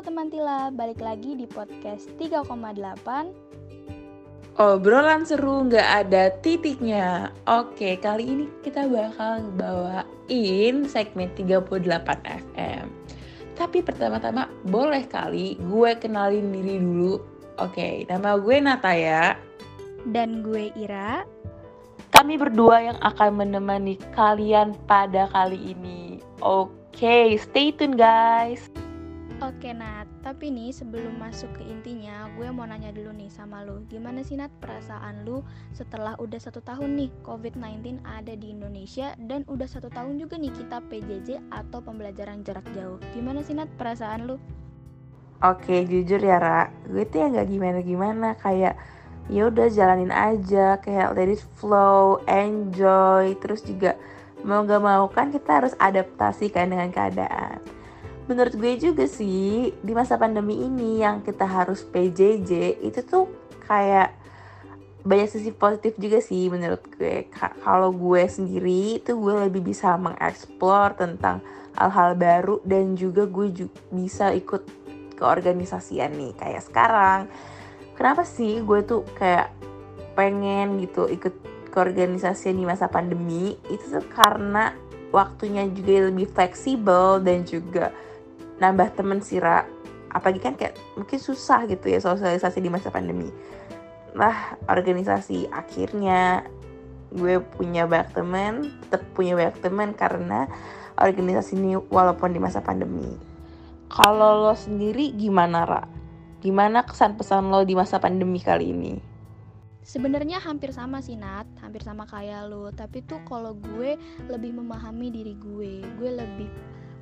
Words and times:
Halo 0.00 0.16
teman 0.16 0.32
Tila, 0.32 0.72
balik 0.72 1.04
lagi 1.04 1.36
di 1.36 1.44
podcast 1.44 2.08
3,8 2.16 2.48
Obrolan 4.56 5.28
seru 5.28 5.68
nggak 5.68 5.88
ada 5.92 6.32
titiknya. 6.40 7.28
Oke, 7.44 8.00
kali 8.00 8.24
ini 8.24 8.48
kita 8.64 8.88
bakal 8.88 9.52
bawain 9.60 10.88
segmen 10.88 11.28
38 11.36 11.84
FM 12.16 12.88
Tapi 13.52 13.84
pertama-tama 13.84 14.48
boleh 14.64 15.04
kali 15.04 15.60
gue 15.68 15.90
kenalin 16.00 16.48
diri 16.48 16.80
dulu. 16.80 17.20
Oke, 17.60 18.08
nama 18.08 18.40
gue 18.40 18.56
Nataya 18.56 19.36
Dan 20.08 20.40
gue 20.40 20.72
Ira. 20.80 21.28
Kami 22.08 22.40
berdua 22.40 22.88
yang 22.88 22.96
akan 23.04 23.36
menemani 23.36 24.00
kalian 24.16 24.72
pada 24.88 25.28
kali 25.28 25.76
ini. 25.76 26.24
Oke, 26.40 27.36
stay 27.36 27.68
tune 27.68 28.00
guys 28.00 28.69
Oke 29.40 29.72
Nat, 29.72 30.04
tapi 30.20 30.52
nih 30.52 30.68
sebelum 30.68 31.16
masuk 31.16 31.48
ke 31.56 31.64
intinya, 31.64 32.28
gue 32.36 32.44
mau 32.52 32.68
nanya 32.68 32.92
dulu 32.92 33.08
nih 33.16 33.32
sama 33.32 33.64
lu, 33.64 33.80
gimana 33.88 34.20
sih 34.20 34.36
Nat 34.36 34.52
perasaan 34.60 35.24
lu 35.24 35.40
setelah 35.72 36.12
udah 36.20 36.36
satu 36.36 36.60
tahun 36.60 36.92
nih 36.92 37.08
COVID-19 37.24 38.04
ada 38.04 38.36
di 38.36 38.52
Indonesia 38.52 39.16
dan 39.16 39.48
udah 39.48 39.64
satu 39.64 39.88
tahun 39.88 40.20
juga 40.20 40.36
nih 40.36 40.52
kita 40.52 40.84
PJJ 40.92 41.40
atau 41.56 41.80
pembelajaran 41.80 42.44
jarak 42.44 42.68
jauh. 42.76 43.00
Gimana 43.16 43.40
sih 43.40 43.56
Nat 43.56 43.72
perasaan 43.80 44.28
lu? 44.28 44.36
Oke, 45.40 45.88
jujur 45.88 46.20
ya 46.20 46.36
Ra, 46.36 46.68
gue 46.84 47.08
tuh 47.08 47.24
ya 47.24 47.32
nggak 47.32 47.48
gimana-gimana. 47.48 48.36
Kayak 48.36 48.76
ya 49.32 49.48
udah 49.48 49.72
jalanin 49.72 50.12
aja. 50.12 50.76
Kayak 50.84 51.16
let 51.16 51.32
it 51.32 51.40
flow, 51.56 52.20
enjoy, 52.28 53.32
terus 53.40 53.64
juga 53.64 53.96
mau 54.44 54.68
gak 54.68 54.84
mau 54.84 55.08
kan 55.08 55.32
kita 55.32 55.64
harus 55.64 55.72
adaptasi 55.80 56.52
kan 56.52 56.68
dengan 56.68 56.92
keadaan 56.92 57.79
menurut 58.30 58.54
gue 58.54 58.78
juga 58.78 59.10
sih 59.10 59.74
di 59.82 59.90
masa 59.90 60.14
pandemi 60.14 60.62
ini 60.62 61.02
yang 61.02 61.18
kita 61.26 61.42
harus 61.42 61.82
PJJ 61.82 62.78
itu 62.78 63.02
tuh 63.02 63.26
kayak 63.66 64.14
banyak 65.02 65.26
sisi 65.26 65.50
positif 65.50 65.98
juga 65.98 66.22
sih 66.22 66.46
menurut 66.46 66.78
gue. 66.94 67.26
Kalau 67.34 67.90
gue 67.90 68.22
sendiri 68.30 69.02
itu 69.02 69.18
gue 69.18 69.34
lebih 69.50 69.66
bisa 69.66 69.98
mengeksplor 69.98 70.94
tentang 70.94 71.42
hal-hal 71.74 72.14
baru 72.14 72.62
dan 72.62 72.94
juga 72.94 73.26
gue 73.26 73.50
juga 73.50 73.74
bisa 73.90 74.30
ikut 74.30 74.62
ke 75.18 75.24
organisasian 75.26 76.14
nih 76.14 76.30
kayak 76.38 76.62
sekarang. 76.62 77.26
Kenapa 77.98 78.22
sih 78.22 78.62
gue 78.62 78.80
tuh 78.86 79.02
kayak 79.18 79.50
pengen 80.14 80.78
gitu 80.78 81.10
ikut 81.10 81.34
ke 81.66 81.76
organisasi 81.82 82.54
di 82.54 82.62
masa 82.62 82.86
pandemi? 82.86 83.58
Itu 83.66 83.98
tuh 83.98 84.06
karena 84.06 84.70
waktunya 85.10 85.66
juga 85.66 86.12
lebih 86.12 86.30
fleksibel 86.30 87.18
dan 87.24 87.42
juga 87.42 87.90
nambah 88.60 88.94
temen 88.94 89.24
sih 89.24 89.40
Ra 89.40 89.64
apalagi 90.10 90.40
kan 90.42 90.54
kayak 90.54 90.76
mungkin 90.98 91.18
susah 91.18 91.64
gitu 91.66 91.88
ya 91.88 91.98
sosialisasi 92.02 92.60
di 92.60 92.70
masa 92.70 92.92
pandemi 92.92 93.30
lah 94.14 94.58
organisasi 94.66 95.48
akhirnya 95.54 96.44
gue 97.14 97.42
punya 97.58 97.86
banyak 97.86 98.10
temen 98.14 98.74
tetap 98.86 99.02
punya 99.14 99.34
banyak 99.34 99.56
temen 99.62 99.88
karena 99.94 100.46
organisasi 100.98 101.58
ini 101.58 101.78
walaupun 101.90 102.34
di 102.34 102.42
masa 102.42 102.58
pandemi 102.62 103.30
kalau 103.90 104.46
lo 104.46 104.54
sendiri 104.54 105.10
gimana 105.18 105.66
Ra? 105.66 105.82
Gimana 106.38 106.86
kesan 106.86 107.18
pesan 107.18 107.50
lo 107.50 107.66
di 107.66 107.74
masa 107.74 107.98
pandemi 107.98 108.38
kali 108.38 108.70
ini? 108.70 108.94
Sebenarnya 109.82 110.38
hampir 110.38 110.70
sama 110.70 111.02
sih 111.02 111.18
Nat, 111.18 111.50
hampir 111.58 111.82
sama 111.82 112.06
kayak 112.06 112.46
lo. 112.46 112.70
Tapi 112.70 113.02
tuh 113.02 113.18
kalau 113.26 113.58
gue 113.58 113.98
lebih 114.30 114.54
memahami 114.54 115.10
diri 115.10 115.34
gue, 115.34 115.82
gue 115.98 116.10
lebih 116.22 116.46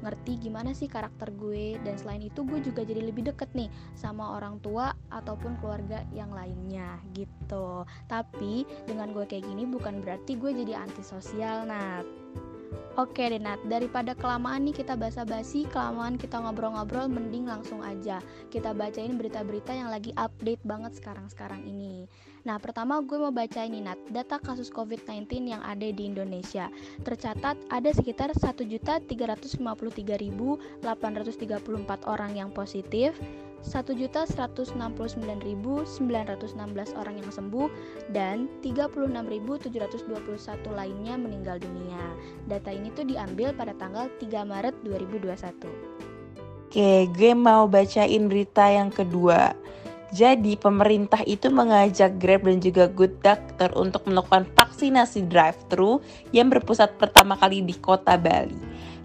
ngerti 0.02 0.38
gimana 0.38 0.74
sih 0.74 0.86
karakter 0.86 1.32
gue. 1.34 1.78
Dan 1.82 1.94
selain 1.98 2.22
itu 2.22 2.44
gue 2.44 2.60
juga 2.62 2.82
jadi 2.86 3.02
lebih 3.02 3.30
deket 3.32 3.50
nih 3.54 3.70
sama 3.98 4.36
orang 4.38 4.58
tua 4.62 4.94
ataupun 5.10 5.58
keluarga 5.58 6.04
yang 6.14 6.30
lainnya 6.30 6.98
gitu. 7.14 7.82
Tapi 8.06 8.64
dengan 8.86 9.10
gue 9.12 9.24
kayak 9.24 9.46
gini 9.46 9.64
bukan 9.66 10.00
berarti 10.02 10.38
gue 10.38 10.50
jadi 10.54 10.78
antisosial 10.78 11.66
Nat. 11.66 12.06
Oke 12.98 13.30
deh 13.30 13.38
Nat, 13.38 13.62
daripada 13.70 14.10
kelamaan 14.12 14.66
nih 14.66 14.82
kita 14.82 14.98
basa-basi, 14.98 15.70
kelamaan 15.70 16.18
kita 16.18 16.42
ngobrol-ngobrol, 16.42 17.06
mending 17.06 17.46
langsung 17.46 17.78
aja 17.78 18.18
kita 18.50 18.74
bacain 18.74 19.14
berita-berita 19.14 19.70
yang 19.70 19.86
lagi 19.86 20.10
update 20.18 20.58
banget 20.66 20.98
sekarang-sekarang 20.98 21.62
ini. 21.62 22.10
Nah, 22.48 22.56
pertama 22.56 23.04
gue 23.04 23.20
mau 23.20 23.28
baca 23.28 23.60
ini 23.60 23.84
Nat, 23.84 24.00
data 24.08 24.40
kasus 24.40 24.72
COVID-19 24.72 25.52
yang 25.52 25.60
ada 25.60 25.84
di 25.84 26.08
Indonesia. 26.08 26.72
Tercatat 27.04 27.60
ada 27.68 27.90
sekitar 27.92 28.32
1.353.834 28.32 29.60
orang 32.08 32.32
yang 32.32 32.48
positif, 32.48 33.20
1.169.916 33.68 34.80
orang 36.96 37.20
yang 37.20 37.28
sembuh 37.28 37.68
dan 38.16 38.48
36.721 38.64 40.08
lainnya 40.72 41.20
meninggal 41.20 41.60
dunia. 41.60 42.16
Data 42.48 42.72
ini 42.72 42.88
tuh 42.96 43.04
diambil 43.04 43.52
pada 43.52 43.76
tanggal 43.76 44.08
3 44.16 44.48
Maret 44.48 44.72
2021. 44.88 46.00
Oke, 46.68 47.08
gue 47.12 47.32
mau 47.36 47.68
bacain 47.68 48.24
berita 48.24 48.72
yang 48.72 48.88
kedua. 48.88 49.52
Jadi 50.08 50.56
pemerintah 50.56 51.20
itu 51.28 51.52
mengajak 51.52 52.16
Grab 52.16 52.48
dan 52.48 52.64
juga 52.64 52.88
Good 52.88 53.20
Doctor 53.20 53.68
untuk 53.76 54.08
melakukan 54.08 54.48
vaksinasi 54.56 55.28
drive-thru 55.28 56.00
yang 56.32 56.48
berpusat 56.48 56.96
pertama 56.96 57.36
kali 57.36 57.60
di 57.60 57.76
kota 57.76 58.16
Bali. 58.16 58.56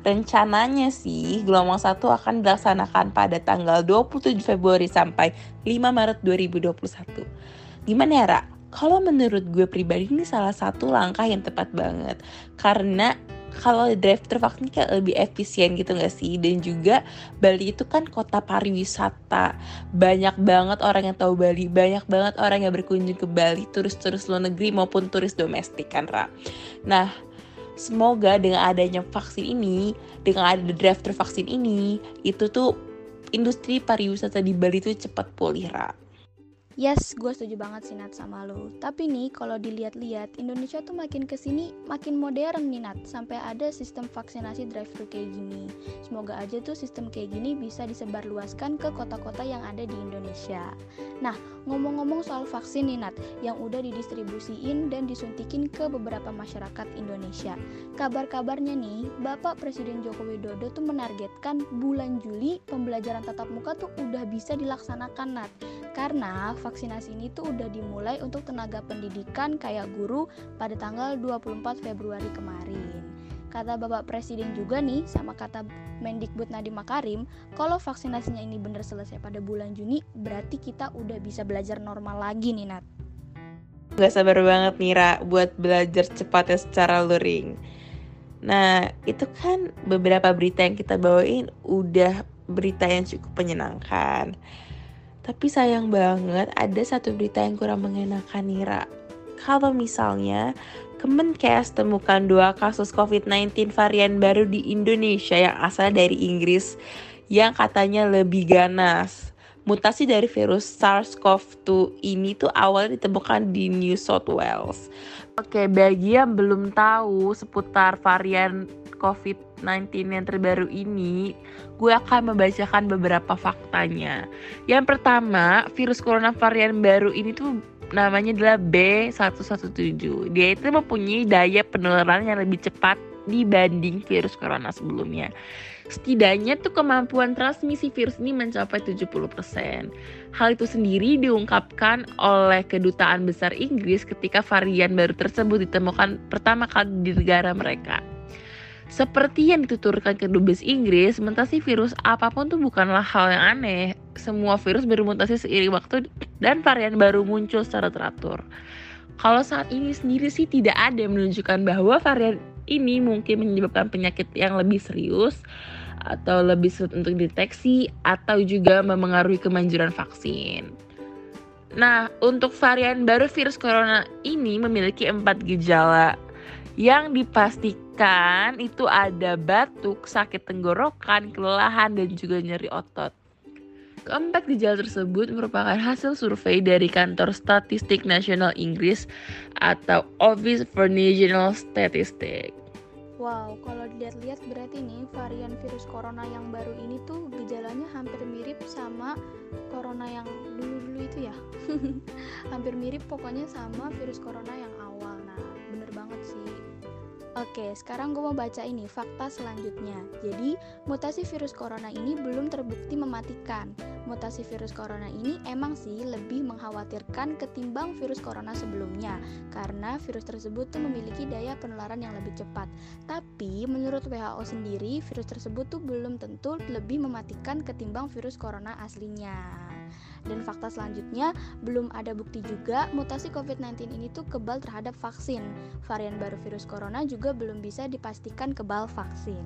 Rencananya 0.03 0.91
sih 0.91 1.43
gelombang 1.43 1.79
satu 1.79 2.11
akan 2.11 2.43
dilaksanakan 2.43 3.11
pada 3.11 3.39
tanggal 3.39 3.83
27 3.83 4.39
Februari 4.39 4.87
sampai 4.87 5.35
5 5.67 5.79
Maret 5.91 6.19
2021. 6.23 7.23
Gimana 7.83 8.11
ya, 8.11 8.25
Ra? 8.27 8.41
Kalau 8.73 9.03
menurut 9.03 9.43
gue 9.51 9.67
pribadi 9.67 10.07
ini 10.07 10.23
salah 10.23 10.55
satu 10.55 10.87
langkah 10.87 11.27
yang 11.27 11.43
tepat 11.43 11.71
banget. 11.75 12.19
Karena 12.55 13.15
kalau 13.61 13.89
drive 13.93 14.25
thru 14.25 14.41
vaksin 14.41 14.69
kayak 14.73 14.89
lebih 14.89 15.13
efisien 15.13 15.77
gitu 15.77 15.93
gak 15.93 16.09
sih? 16.09 16.41
Dan 16.41 16.59
juga 16.59 17.05
Bali 17.37 17.69
itu 17.69 17.85
kan 17.85 18.05
kota 18.09 18.41
pariwisata. 18.41 19.53
Banyak 19.93 20.41
banget 20.41 20.79
orang 20.81 21.13
yang 21.13 21.17
tahu 21.17 21.37
Bali 21.37 21.69
banyak 21.69 22.05
banget 22.09 22.33
orang 22.41 22.65
yang 22.65 22.73
berkunjung 22.73 23.17
ke 23.17 23.27
Bali 23.29 23.69
turis-turis 23.69 24.25
luar 24.25 24.49
negeri 24.49 24.73
maupun 24.73 25.07
turis 25.13 25.37
domestik 25.37 25.93
kan 25.93 26.09
Ra? 26.09 26.25
Nah 26.83 27.13
semoga 27.73 28.37
dengan 28.37 28.69
adanya 28.69 29.01
vaksin 29.01 29.45
ini, 29.45 29.97
dengan 30.21 30.53
ada 30.53 30.61
drive-thru 30.61 31.13
vaksin 31.13 31.49
ini, 31.49 31.97
itu 32.21 32.45
tuh 32.49 32.77
industri 33.33 33.81
pariwisata 33.81 34.41
di 34.45 34.53
Bali 34.53 34.77
tuh 34.77 34.93
cepat 34.93 35.33
pulih, 35.33 35.69
Ra. 35.73 36.02
Yes, 36.73 37.13
gue 37.13 37.29
setuju 37.29 37.53
banget 37.53 37.85
sih 37.85 37.93
Nat 37.93 38.17
sama 38.17 38.49
lo. 38.49 38.73
Tapi 38.81 39.05
nih 39.05 39.29
kalau 39.29 39.61
dilihat-lihat 39.61 40.41
Indonesia 40.41 40.81
tuh 40.81 40.97
makin 40.97 41.29
ke 41.29 41.37
sini 41.37 41.69
makin 41.85 42.17
modern 42.17 42.73
nih 42.73 42.81
Nat. 42.81 43.05
Sampai 43.05 43.37
ada 43.37 43.69
sistem 43.69 44.09
vaksinasi 44.09 44.73
drive-thru 44.73 45.05
kayak 45.05 45.37
gini. 45.37 45.69
Semoga 46.01 46.33
aja 46.33 46.57
tuh 46.65 46.73
sistem 46.73 47.13
kayak 47.13 47.29
gini 47.29 47.53
bisa 47.53 47.85
disebarluaskan 47.85 48.81
ke 48.81 48.89
kota-kota 48.89 49.45
yang 49.45 49.61
ada 49.61 49.85
di 49.85 49.93
Indonesia. 49.93 50.73
Nah, 51.21 51.37
ngomong-ngomong 51.69 52.25
soal 52.25 52.49
vaksin 52.49 52.89
nih 52.89 53.05
Nat, 53.05 53.13
yang 53.45 53.61
udah 53.61 53.85
didistribusiin 53.85 54.89
dan 54.89 55.05
disuntikin 55.05 55.69
ke 55.69 55.85
beberapa 55.85 56.33
masyarakat 56.33 56.89
Indonesia. 56.97 57.53
Kabar-kabarnya 58.01 58.73
nih, 58.73 59.13
Bapak 59.21 59.61
Presiden 59.61 60.01
Joko 60.01 60.25
Widodo 60.25 60.73
tuh 60.73 60.89
menargetkan 60.89 61.61
bulan 61.77 62.17
Juli 62.25 62.57
pembelajaran 62.65 63.21
tatap 63.21 63.45
muka 63.53 63.77
tuh 63.77 63.93
udah 64.01 64.25
bisa 64.25 64.57
dilaksanakan 64.57 65.37
Nat. 65.37 65.53
Karena 65.93 66.57
vaksinasi 66.57 67.13
ini 67.13 67.29
tuh 67.29 67.53
udah 67.53 67.69
dimulai 67.69 68.17
untuk 68.25 68.49
tenaga 68.49 68.81
pendidikan 68.81 69.61
kayak 69.61 69.87
guru 69.93 70.25
pada 70.57 70.73
tanggal 70.73 71.13
24 71.21 71.85
Februari 71.85 72.29
kemarin. 72.33 73.05
Kata 73.53 73.77
Bapak 73.77 74.09
Presiden 74.09 74.57
juga 74.57 74.81
nih 74.81 75.05
sama 75.05 75.37
kata 75.37 75.61
Mendikbud 76.01 76.49
Nadiem 76.49 76.73
Makarim, 76.73 77.29
kalau 77.53 77.77
vaksinasinya 77.77 78.41
ini 78.41 78.57
bener 78.57 78.81
selesai 78.81 79.21
pada 79.21 79.37
bulan 79.37 79.77
Juni, 79.77 80.01
berarti 80.17 80.57
kita 80.57 80.89
udah 80.97 81.21
bisa 81.21 81.45
belajar 81.45 81.77
normal 81.77 82.17
lagi 82.17 82.49
nih 82.57 82.73
Nat. 82.73 82.83
Gak 83.93 84.09
sabar 84.09 84.41
banget 84.41 84.81
Nira 84.81 85.21
buat 85.21 85.53
belajar 85.61 86.09
cepatnya 86.09 86.57
secara 86.57 87.05
luring. 87.05 87.53
Nah, 88.41 88.89
itu 89.05 89.29
kan 89.37 89.69
beberapa 89.85 90.33
berita 90.33 90.65
yang 90.65 90.73
kita 90.73 90.97
bawain 90.97 91.53
udah 91.61 92.25
berita 92.49 92.89
yang 92.89 93.05
cukup 93.05 93.31
menyenangkan. 93.37 94.33
Tapi 95.23 95.47
sayang 95.47 95.87
banget 95.87 96.51
ada 96.51 96.81
satu 96.83 97.15
berita 97.15 97.39
yang 97.39 97.55
kurang 97.55 97.87
mengenakan 97.87 98.43
Nira. 98.43 98.83
Kalau 99.39 99.71
misalnya 99.71 100.51
Kemenkes 100.99 101.75
temukan 101.75 102.23
dua 102.23 102.55
kasus 102.55 102.95
COVID-19 102.95 103.75
varian 103.75 104.23
baru 104.23 104.47
di 104.47 104.71
Indonesia 104.71 105.35
yang 105.35 105.55
asal 105.59 105.91
dari 105.91 106.15
Inggris 106.15 106.79
yang 107.27 107.51
katanya 107.51 108.07
lebih 108.07 108.47
ganas. 108.47 109.35
Mutasi 109.63 110.03
dari 110.03 110.27
virus 110.27 110.63
SARS-CoV-2 110.79 112.03
ini 112.03 112.35
tuh 112.35 112.51
awalnya 112.51 112.99
ditemukan 112.99 113.51
di 113.55 113.71
New 113.71 113.95
South 113.95 114.27
Wales. 114.27 114.91
Oke, 115.39 115.71
bagi 115.71 116.19
yang 116.19 116.35
belum 116.35 116.75
tahu 116.75 117.31
seputar 117.31 117.95
varian 117.99 118.67
COVID-19 119.03 120.15
yang 120.15 120.23
terbaru 120.23 120.71
ini, 120.71 121.35
gue 121.75 121.91
akan 121.91 122.31
membacakan 122.31 122.87
beberapa 122.87 123.35
faktanya. 123.35 124.23
Yang 124.71 124.95
pertama, 124.95 125.67
virus 125.75 125.99
corona 125.99 126.31
varian 126.31 126.79
baru 126.79 127.11
ini 127.11 127.35
tuh 127.35 127.59
namanya 127.91 128.31
adalah 128.31 128.57
B117. 128.57 130.31
Dia 130.31 130.55
itu 130.55 130.71
mempunyai 130.71 131.27
daya 131.27 131.61
penularan 131.67 132.23
yang 132.23 132.39
lebih 132.39 132.63
cepat 132.63 132.95
dibanding 133.27 134.03
virus 134.03 134.35
corona 134.39 134.71
sebelumnya. 134.71 135.31
Setidaknya 135.91 136.55
tuh 136.63 136.71
kemampuan 136.71 137.35
transmisi 137.35 137.91
virus 137.91 138.15
ini 138.17 138.31
mencapai 138.31 138.79
70%. 138.79 139.91
Hal 140.31 140.55
itu 140.55 140.65
sendiri 140.65 141.19
diungkapkan 141.19 142.07
oleh 142.17 142.63
Kedutaan 142.63 143.27
Besar 143.27 143.51
Inggris 143.51 144.07
ketika 144.07 144.39
varian 144.39 144.95
baru 144.95 145.11
tersebut 145.11 145.67
ditemukan 145.67 146.17
pertama 146.31 146.71
kali 146.71 147.03
di 147.03 147.11
negara 147.11 147.51
mereka. 147.51 147.99
Seperti 148.93 149.49
yang 149.49 149.65
dituturkan 149.65 150.13
ke 150.21 150.29
Dubes 150.29 150.61
Inggris, 150.61 151.17
mutasi 151.17 151.57
virus 151.57 151.97
apa 152.05 152.29
pun 152.29 152.45
tuh 152.45 152.61
bukanlah 152.61 153.01
hal 153.01 153.33
yang 153.33 153.57
aneh. 153.57 153.97
Semua 154.13 154.53
virus 154.61 154.85
bermutasi 154.85 155.41
seiring 155.41 155.73
waktu 155.73 156.05
dan 156.37 156.61
varian 156.61 157.01
baru 157.01 157.25
muncul 157.25 157.65
secara 157.65 157.89
teratur. 157.89 158.37
Kalau 159.17 159.41
saat 159.41 159.73
ini 159.73 159.97
sendiri 159.97 160.29
sih 160.29 160.45
tidak 160.45 160.77
ada 160.77 161.09
yang 161.09 161.17
menunjukkan 161.17 161.65
bahwa 161.65 161.97
varian 161.97 162.37
ini 162.69 163.01
mungkin 163.01 163.41
menyebabkan 163.41 163.89
penyakit 163.89 164.29
yang 164.37 164.61
lebih 164.61 164.77
serius 164.77 165.41
atau 166.05 166.45
lebih 166.45 166.69
sulit 166.69 166.93
untuk 166.93 167.17
deteksi 167.17 167.89
atau 168.05 168.45
juga 168.45 168.85
memengaruhi 168.85 169.41
kemanjuran 169.41 169.89
vaksin. 169.89 170.69
Nah, 171.73 172.13
untuk 172.21 172.53
varian 172.53 173.09
baru 173.09 173.25
virus 173.25 173.57
corona 173.57 174.05
ini 174.21 174.61
memiliki 174.61 175.09
empat 175.09 175.41
gejala 175.41 176.13
yang 176.79 177.13
dipastikan 177.13 178.57
itu 178.57 178.89
ada 178.89 179.37
batuk, 179.37 180.09
sakit 180.09 180.49
tenggorokan, 180.49 181.29
kelelahan, 181.29 181.93
dan 181.93 182.09
juga 182.17 182.41
nyeri 182.41 182.69
otot. 182.73 183.13
Keempat 184.03 184.51
gejala 184.51 184.83
tersebut 184.83 185.31
merupakan 185.31 185.79
hasil 185.79 186.19
survei 186.19 186.59
dari 186.59 186.91
kantor 186.91 187.31
statistik 187.31 188.03
nasional 188.03 188.51
Inggris 188.59 189.07
atau 189.63 190.03
Office 190.19 190.67
for 190.75 190.91
National 190.91 191.55
Statistics. 191.55 192.51
Wow, 193.15 193.55
kalau 193.63 193.87
dilihat-lihat 193.87 194.43
berarti 194.51 194.83
nih 194.83 195.07
varian 195.15 195.55
virus 195.63 195.87
corona 195.87 196.27
yang 196.27 196.51
baru 196.51 196.75
ini 196.75 196.99
tuh 197.07 197.31
gejalanya 197.31 197.87
hampir 197.95 198.19
mirip 198.27 198.59
sama 198.67 199.15
corona 199.71 200.03
yang 200.11 200.27
dulu-dulu 200.59 200.99
itu 201.07 201.31
ya. 201.31 201.35
hampir 202.51 202.75
mirip 202.75 202.99
pokoknya 203.07 203.47
sama 203.47 203.87
virus 203.95 204.19
corona 204.19 204.51
yang 204.51 204.73
awal. 204.83 204.92
Banget 205.93 206.21
sih. 206.25 206.73
Oke, 207.33 207.73
sekarang 207.73 208.13
gue 208.13 208.21
mau 208.21 208.37
baca 208.37 208.61
ini 208.61 208.85
fakta 208.85 209.25
selanjutnya. 209.25 209.97
Jadi, 210.21 210.53
mutasi 210.85 211.25
virus 211.25 211.49
corona 211.49 211.89
ini 211.89 212.13
belum 212.13 212.45
terbukti 212.53 212.93
mematikan. 212.93 213.73
Mutasi 214.05 214.45
virus 214.45 214.69
corona 214.69 215.09
ini 215.09 215.41
emang 215.49 215.73
sih 215.73 216.05
lebih 216.05 216.45
mengkhawatirkan 216.45 217.33
ketimbang 217.41 217.97
virus 217.97 218.21
corona 218.21 218.53
sebelumnya, 218.53 219.17
karena 219.49 219.97
virus 220.05 220.29
tersebut 220.29 220.69
tuh 220.69 220.85
memiliki 220.85 221.25
daya 221.25 221.57
penularan 221.57 222.05
yang 222.05 222.13
lebih 222.13 222.37
cepat. 222.37 222.69
Tapi, 223.09 223.65
menurut 223.65 224.05
WHO 224.05 224.43
sendiri, 224.45 225.01
virus 225.01 225.25
tersebut 225.25 225.65
tuh 225.73 225.81
belum 225.81 226.21
tentu 226.21 226.61
lebih 226.69 227.01
mematikan 227.01 227.65
ketimbang 227.65 228.13
virus 228.13 228.37
corona 228.37 228.77
aslinya. 228.77 229.73
Dan 230.23 230.39
fakta 230.43 230.71
selanjutnya, 230.71 231.35
belum 231.63 231.91
ada 231.91 232.15
bukti 232.15 232.39
juga 232.43 232.87
mutasi 232.95 233.27
COVID-19 233.31 233.91
ini 233.91 234.07
tuh 234.11 234.23
kebal 234.31 234.63
terhadap 234.63 234.95
vaksin. 234.95 235.43
Varian 235.83 236.15
baru 236.15 236.39
virus 236.41 236.63
corona 236.63 237.03
juga 237.03 237.35
belum 237.35 237.59
bisa 237.59 237.91
dipastikan 237.91 238.55
kebal 238.55 238.87
vaksin. 238.87 239.43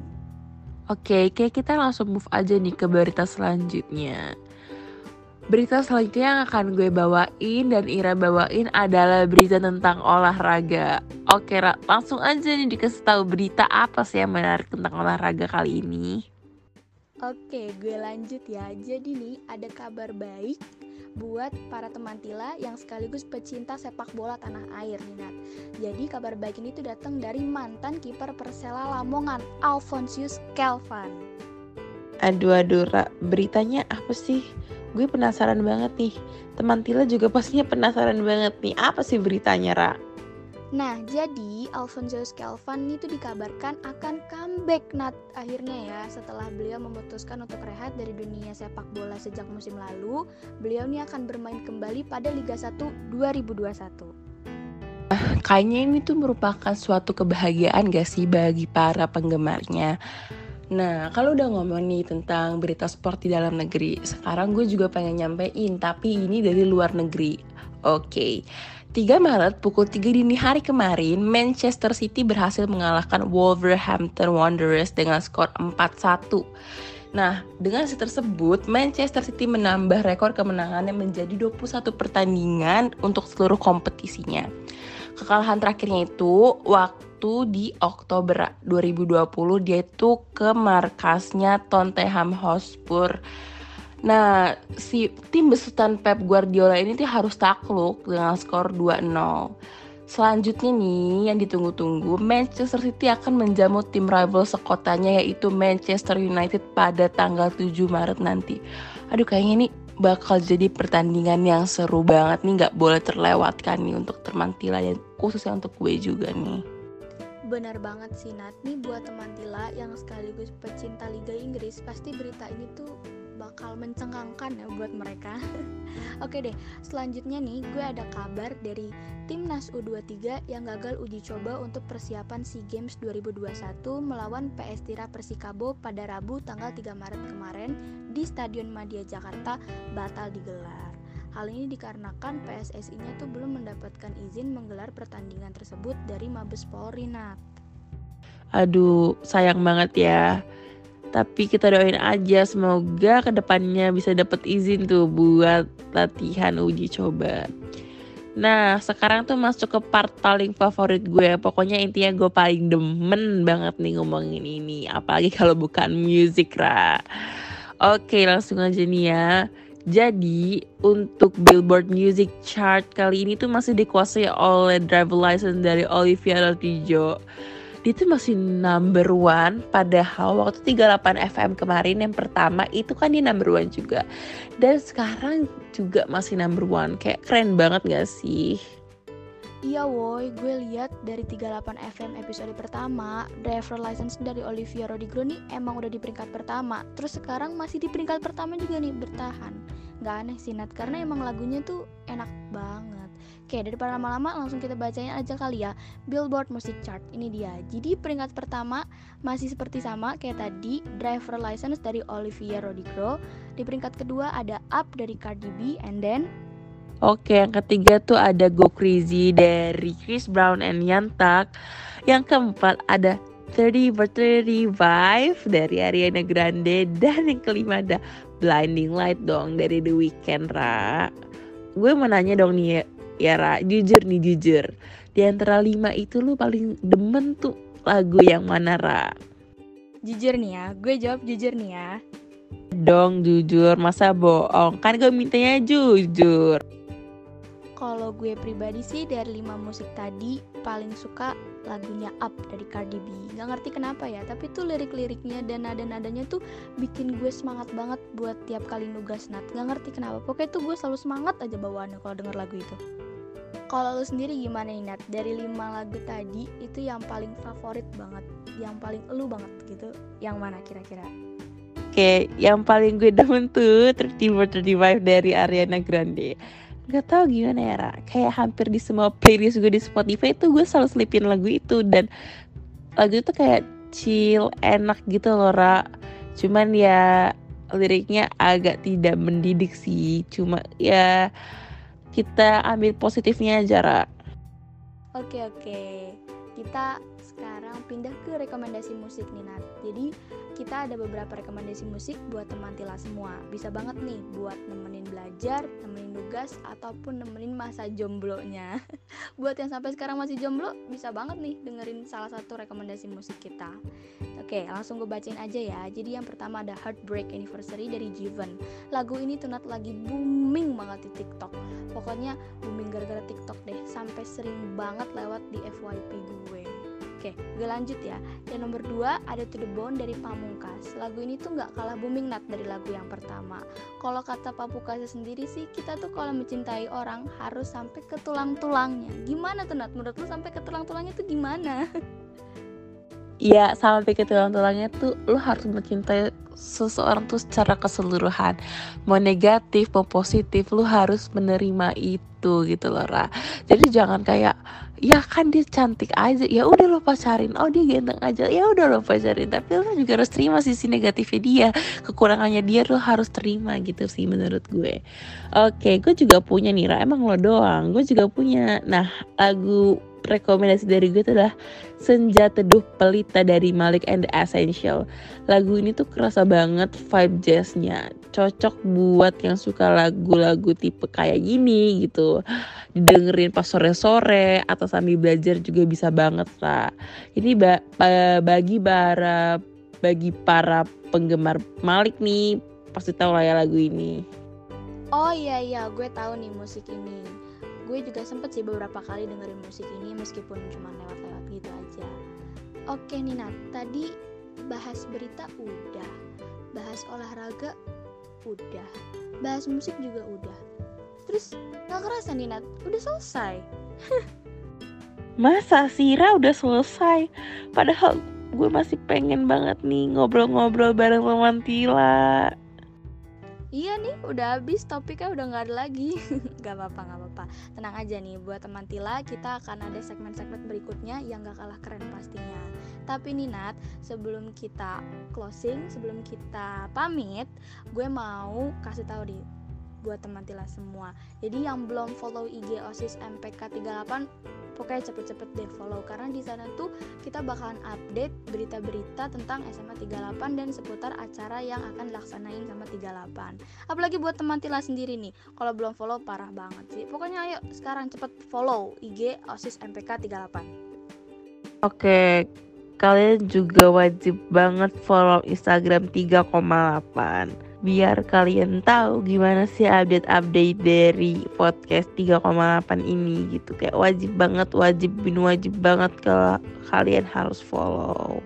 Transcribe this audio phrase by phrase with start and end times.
[0.87, 4.39] Oke, kayak kita langsung move aja nih ke berita selanjutnya.
[5.47, 10.99] Berita selanjutnya yang akan gue bawain dan Ira bawain adalah berita tentang olahraga.
[11.31, 16.36] Oke, langsung aja nih dikasih tahu berita apa sih yang menarik tentang olahraga kali ini.
[17.25, 18.69] Oke, gue lanjut ya.
[18.77, 20.61] Jadi nih, ada kabar baik
[21.17, 25.35] buat para teman Tila yang sekaligus pecinta sepak bola tanah air nih Nat.
[25.81, 31.09] Jadi kabar baik ini tuh datang dari mantan kiper Persela Lamongan, Alfonsius Kelvan.
[32.21, 34.45] Aduh aduh Ra, beritanya apa sih?
[34.93, 36.13] Gue penasaran banget nih.
[36.53, 38.77] Teman Tila juga pastinya penasaran banget nih.
[38.77, 39.91] Apa sih beritanya Ra?
[40.67, 47.63] Nah, jadi Alfonso Scalvan itu dikabarkan akan comeback Nat akhirnya ya setelah beliau memutuskan untuk
[47.63, 50.27] rehat dari dunia sepak bola sejak musim lalu,
[50.59, 52.83] beliau ini akan bermain kembali pada Liga 1
[53.15, 54.27] 2021.
[55.47, 59.95] Kayaknya ini tuh merupakan suatu kebahagiaan gak sih bagi para penggemarnya.
[60.67, 65.23] Nah, kalau udah ngomong nih tentang berita sport di dalam negeri, sekarang gue juga pengen
[65.23, 67.39] nyampein, tapi ini dari luar negeri.
[67.87, 68.33] Oke, okay.
[68.97, 75.53] 3 Maret pukul 3 dini hari kemarin, Manchester City berhasil mengalahkan Wolverhampton Wanderers dengan skor
[75.53, 76.41] 4-1.
[77.13, 84.49] Nah, dengan hasil tersebut, Manchester City menambah rekor kemenangannya menjadi 21 pertandingan untuk seluruh kompetisinya.
[85.13, 89.29] Kekalahan terakhirnya itu waktu di Oktober 2020
[89.61, 93.21] dia itu ke markasnya Tottenham Hotspur
[94.05, 99.57] Nah, si tim besutan Pep Guardiola ini tuh harus takluk dengan skor 2-0.
[100.07, 107.11] Selanjutnya nih yang ditunggu-tunggu, Manchester City akan menjamu tim rival sekotanya yaitu Manchester United pada
[107.11, 108.63] tanggal 7 Maret nanti.
[109.11, 109.67] Aduh kayaknya ini
[109.99, 114.95] bakal jadi pertandingan yang seru banget nih, nggak boleh terlewatkan nih untuk teman Tila dan
[115.19, 116.63] khususnya untuk gue juga nih.
[117.51, 122.47] Benar banget sih Nat, nih buat teman Tila yang sekaligus pecinta Liga Inggris, pasti berita
[122.47, 122.95] ini tuh
[123.37, 125.37] bakal mencengangkan ya buat mereka.
[126.25, 128.89] Oke deh, selanjutnya nih gue ada kabar dari
[129.29, 133.53] timnas U23 yang gagal uji coba untuk persiapan SEA Games 2021
[134.01, 137.71] melawan PS Tira Persikabo pada Rabu tanggal 3 Maret kemarin
[138.11, 139.61] di Stadion Madia Jakarta
[139.93, 140.91] batal digelar.
[141.37, 147.37] Hal ini dikarenakan PSSI-nya tuh belum mendapatkan izin menggelar pertandingan tersebut dari Mabes Polri, Nat.
[148.57, 150.41] Aduh, sayang banget ya
[151.17, 157.49] tapi kita doain aja semoga ke depannya bisa dapat izin tuh buat latihan uji coba.
[158.37, 161.41] Nah sekarang tuh masuk ke part paling favorit gue.
[161.41, 164.85] Pokoknya intinya gue paling demen banget nih ngomongin ini.
[164.85, 167.01] Apalagi kalau bukan musik ra.
[167.81, 169.49] Oke langsung aja nih ya.
[169.89, 176.45] Jadi untuk Billboard Music Chart kali ini tuh masih dikuasai oleh Driver License dari Olivia
[176.45, 177.17] Rodrigo
[177.85, 183.21] dia tuh masih number one padahal waktu 38 FM kemarin yang pertama itu kan dia
[183.21, 184.05] number one juga
[184.57, 188.57] dan sekarang juga masih number one kayak keren banget gak sih
[189.65, 195.41] Iya woi, gue lihat dari 38 FM episode pertama, driver license dari Olivia Rodrigo nih
[195.49, 196.85] emang udah di peringkat pertama.
[196.93, 199.57] Terus sekarang masih di peringkat pertama juga nih bertahan.
[200.05, 203.06] Gak aneh sih Nat, karena emang lagunya tuh enak banget.
[203.47, 205.71] Oke, daripada lama-lama langsung kita bacain aja kali ya
[206.11, 208.83] Billboard Music Chart, ini dia Jadi peringkat pertama
[209.23, 213.15] masih seperti sama kayak tadi Driver License dari Olivia Rodrigo
[213.55, 216.27] Di peringkat kedua ada Up dari Cardi B And then
[216.99, 221.47] Oke, yang ketiga tuh ada Go Crazy dari Chris Brown and Yantak.
[222.03, 223.15] Yang keempat ada
[223.55, 224.75] 30 for 35
[225.47, 228.03] dari Ariana Grande dan yang kelima ada
[228.43, 231.07] Blinding Light dong dari The Weeknd Ra.
[231.77, 234.65] Gue mau nanya dong nih ya, Ra, jujur nih jujur.
[235.17, 239.13] Di antara lima itu lu paling demen tuh lagu yang mana Ra?
[240.05, 241.91] Jujur nih ya, gue jawab jujur nih ya.
[242.77, 244.77] Dong jujur, masa bohong?
[244.77, 246.61] Kan gue mintanya jujur.
[247.77, 251.37] Kalau gue pribadi sih dari lima musik tadi paling suka
[251.69, 253.37] lagunya Up dari Cardi B.
[253.37, 256.41] Gak ngerti kenapa ya, tapi tuh lirik-liriknya dan nada-nadanya tuh
[256.81, 259.45] bikin gue semangat banget buat tiap kali nugas nat.
[259.53, 262.75] Gak ngerti kenapa, pokoknya tuh gue selalu semangat aja bawaannya kalau denger lagu itu.
[263.67, 265.03] Kalau lu sendiri gimana nih Nat?
[265.11, 268.23] Dari lima lagu tadi itu yang paling favorit banget,
[268.63, 269.91] yang paling elu banget gitu,
[270.23, 271.03] yang mana kira-kira?
[271.91, 276.39] Oke, yang paling gue demen tuh 30 35 dari Ariana Grande.
[276.87, 277.91] Gak tau gimana ya Ra.
[278.07, 281.83] Kayak hampir di semua playlist gue di Spotify itu gue selalu selipin lagu itu.
[281.83, 282.07] Dan
[282.95, 285.83] lagu itu kayak chill, enak gitu loh Ra.
[286.39, 287.35] Cuman ya
[287.75, 290.23] liriknya agak tidak mendidik sih.
[290.31, 291.27] Cuma ya
[292.17, 294.01] kita ambil positifnya aja Ra.
[295.13, 295.81] Oke oke.
[296.57, 296.97] Kita
[297.37, 300.09] sekarang pindah ke rekomendasi musik nih Nat Jadi
[300.57, 303.37] kita ada beberapa rekomendasi musik buat teman Tila semua.
[303.53, 308.81] Bisa banget nih buat nemenin belajar, nemenin tugas, ataupun nemenin masa jomblonya.
[309.41, 313.69] buat yang sampai sekarang masih jomblo, bisa banget nih dengerin salah satu rekomendasi musik kita.
[314.41, 315.81] Oke, langsung gue bacain aja ya.
[315.93, 318.57] Jadi yang pertama ada Heartbreak Anniversary dari Jiven.
[318.89, 321.53] Lagu ini tuh lagi booming banget di TikTok.
[321.93, 322.33] Pokoknya
[322.65, 323.77] booming gara-gara TikTok deh.
[323.85, 326.11] Sampai sering banget lewat di FYP
[326.49, 326.56] gue.
[327.27, 328.15] Oke, gue lanjut ya.
[328.47, 330.95] Dan nomor 2 ada To The Bone dari Pamungkas.
[330.95, 333.59] Lagu ini tuh nggak kalah booming nat dari lagu yang pertama.
[333.99, 339.11] Kalau kata Pamungkas sendiri sih, kita tuh kalau mencintai orang harus sampai ke tulang-tulangnya.
[339.27, 339.91] Gimana tuh Nat?
[339.91, 341.91] Menurut lu sampai ke tulang-tulangnya tuh gimana?
[343.37, 348.57] Iya, sampai ke tulang-tulangnya tuh lu harus mencintai seseorang tuh secara keseluruhan.
[349.05, 353.29] Mau negatif, mau positif, lu harus menerima itu gitu loh, Ra.
[353.69, 354.57] Jadi jangan kayak
[354.97, 357.53] ya kan dia cantik aja ya udah lo pacarin.
[357.61, 359.53] Oh dia ganteng aja ya udah lo pacarin.
[359.53, 361.67] Tapi lo juga harus terima sisi negatifnya dia
[362.01, 365.05] kekurangannya dia lo harus terima gitu sih menurut gue.
[365.53, 367.05] Oke gue juga punya nih Ra.
[367.05, 368.81] Emang lo doang gue juga punya.
[368.81, 369.05] Nah
[369.37, 371.55] lagu rekomendasi dari gue itu adalah
[371.97, 375.07] Senja Teduh Pelita dari Malik and the Essential.
[375.49, 378.11] Lagu ini tuh kerasa banget vibe jazznya.
[378.35, 382.45] Cocok buat yang suka lagu-lagu tipe kayak gini gitu.
[382.93, 386.93] Dengerin pas sore-sore atau sambil belajar juga bisa banget lah.
[387.33, 387.81] Ini ba
[388.43, 389.57] bagi para
[390.03, 392.61] bagi para penggemar Malik nih
[392.93, 394.21] pasti tahu lah ya lagu ini.
[395.07, 397.46] Oh iya iya, gue tahu nih musik ini
[397.87, 402.07] gue juga sempet sih beberapa kali dengerin musik ini meskipun cuma lewat-lewat gitu aja.
[402.91, 404.11] Oke Nina tadi
[404.67, 406.11] bahas berita udah
[406.75, 407.71] bahas olahraga
[408.43, 408.89] udah
[409.39, 410.59] bahas musik juga udah.
[411.31, 411.55] Terus
[411.87, 413.53] nggak kerasa Nina udah selesai.
[415.41, 417.29] Masa Sira udah selesai?
[417.71, 418.19] Padahal
[418.55, 422.55] gue masih pengen banget nih ngobrol-ngobrol bareng teman Tila
[423.67, 426.15] Iya nih, udah habis topiknya udah nggak ada lagi.
[426.63, 427.43] gak apa-apa, gak apa-apa.
[427.75, 432.07] Tenang aja nih, buat teman Tila kita akan ada segmen-segmen berikutnya yang gak kalah keren
[432.07, 432.63] pastinya.
[433.03, 435.03] Tapi nih Nat, sebelum kita
[435.35, 437.51] closing, sebelum kita pamit,
[437.91, 439.39] gue mau kasih tahu di
[440.07, 441.11] buat teman Tila semua.
[441.43, 445.99] Jadi yang belum follow IG OSIS MPK 38 pokoknya cepet-cepet deh follow.
[446.07, 446.87] Karena di sana tuh
[447.27, 453.91] kita bakalan update berita-berita tentang SMA 38 dan seputar acara yang akan dilaksanain sama 38
[453.91, 455.35] apalagi buat teman Tila sendiri nih.
[455.59, 457.03] Kalau belum follow parah banget sih.
[457.03, 460.87] Pokoknya ayo sekarang cepet follow IG OSIS MPK 38
[461.85, 462.47] oke
[462.97, 467.53] kalian juga wajib banget follow Instagram 3,8
[467.85, 475.13] biar kalian tahu gimana sih update-update dari podcast 3,8 ini gitu kayak wajib banget wajib
[475.21, 476.57] bin wajib banget kalau
[476.89, 478.41] kalian harus follow.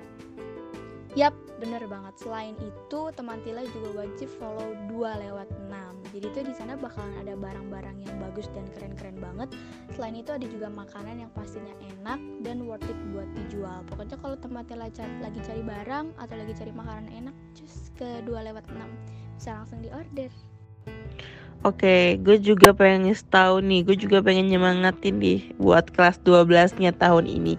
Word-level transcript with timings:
Yap, 1.15 1.35
bener 1.59 1.83
banget. 1.91 2.15
Selain 2.23 2.55
itu, 2.63 2.99
teman 3.19 3.43
Tila 3.43 3.67
juga 3.75 4.07
wajib 4.07 4.31
follow 4.39 4.71
2 4.87 5.23
lewat 5.27 5.47
6. 5.67 6.15
Jadi 6.15 6.25
itu 6.27 6.39
di 6.47 6.53
sana 6.55 6.79
bakalan 6.79 7.11
ada 7.19 7.35
barang-barang 7.35 7.99
yang 7.99 8.15
bagus 8.19 8.47
dan 8.55 8.63
keren-keren 8.71 9.19
banget. 9.19 9.51
Selain 9.91 10.15
itu 10.15 10.31
ada 10.31 10.47
juga 10.47 10.71
makanan 10.71 11.19
yang 11.19 11.31
pastinya 11.35 11.75
enak 11.83 12.19
dan 12.47 12.63
worth 12.63 12.87
it 12.87 12.95
buat 13.11 13.27
dijual. 13.35 13.83
Pokoknya 13.91 14.15
kalau 14.23 14.39
teman 14.39 14.63
Tila 14.63 14.87
lagi 15.19 15.39
cari 15.43 15.63
barang 15.63 16.05
atau 16.15 16.35
lagi 16.39 16.53
cari 16.55 16.71
makanan 16.71 17.07
enak, 17.11 17.35
cus 17.59 17.91
ke 17.99 18.23
2 18.23 18.47
lewat 18.47 18.65
6 18.71 19.20
bisa 19.41 19.57
langsung 19.57 19.81
diorder. 19.81 20.29
Oke, 21.65 22.21
gue 22.21 22.37
juga 22.37 22.77
pengen 22.77 23.09
tahu 23.33 23.65
nih, 23.65 23.81
gue 23.81 23.97
juga 23.97 24.21
pengen 24.21 24.53
nyemangatin 24.53 25.17
nih 25.17 25.57
buat 25.57 25.89
kelas 25.89 26.21
12-nya 26.21 26.93
tahun 26.93 27.25
ini. 27.25 27.57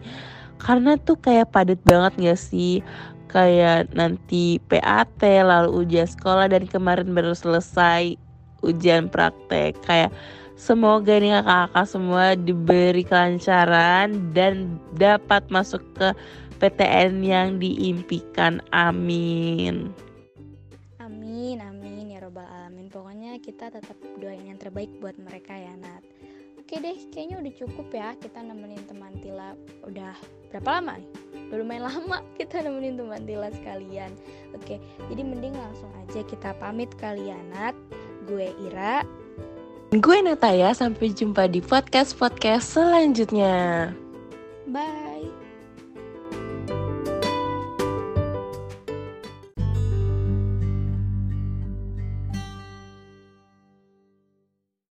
Karena 0.62 0.94
tuh 0.94 1.18
kayak 1.18 1.50
padat 1.50 1.82
banget 1.82 2.14
gak 2.22 2.38
sih? 2.38 2.86
Kayak 3.26 3.90
nanti 3.98 4.62
PAT, 4.70 5.22
lalu 5.42 5.82
ujian 5.82 6.06
sekolah 6.06 6.46
dan 6.46 6.70
kemarin 6.70 7.10
baru 7.10 7.34
selesai 7.34 8.14
ujian 8.62 9.10
praktek. 9.10 9.74
Kayak 9.82 10.14
semoga 10.54 11.18
nih 11.18 11.42
kakak-kakak 11.42 11.86
semua 11.90 12.24
diberi 12.38 13.02
kelancaran 13.02 14.30
dan 14.30 14.78
dapat 14.94 15.46
masuk 15.50 15.82
ke 15.98 16.14
PTN 16.62 17.22
yang 17.26 17.48
diimpikan. 17.58 18.62
Amin. 18.70 19.90
Kita 23.62 23.78
tetap 23.78 23.98
doain 24.18 24.42
yang 24.42 24.58
terbaik 24.58 24.90
buat 24.98 25.14
mereka 25.22 25.54
ya 25.54 25.74
Nat. 25.78 26.02
Oke 26.58 26.78
deh, 26.78 26.98
kayaknya 27.14 27.42
udah 27.42 27.52
cukup 27.58 27.86
ya 27.90 28.08
kita 28.18 28.38
nemenin 28.42 28.82
teman 28.90 29.14
Tila. 29.22 29.54
Udah 29.86 30.14
berapa 30.50 30.78
lama 30.78 30.98
nih? 30.98 31.10
Udah 31.50 31.56
lumayan 31.62 31.84
lama 31.86 32.18
kita 32.38 32.62
nemenin 32.62 32.98
teman 32.98 33.22
Tila 33.22 33.54
sekalian. 33.54 34.10
Oke, 34.54 34.82
jadi 35.10 35.22
mending 35.22 35.54
langsung 35.58 35.90
aja 36.00 36.26
kita 36.26 36.54
pamit 36.58 36.90
kalian 36.98 37.54
Nat. 37.54 37.76
Gue 38.26 38.50
Ira. 38.66 39.06
Gue 39.92 40.24
Nataya, 40.24 40.72
sampai 40.72 41.12
jumpa 41.12 41.46
di 41.52 41.60
podcast-podcast 41.60 42.80
selanjutnya. 42.80 43.92
Bye 44.70 45.12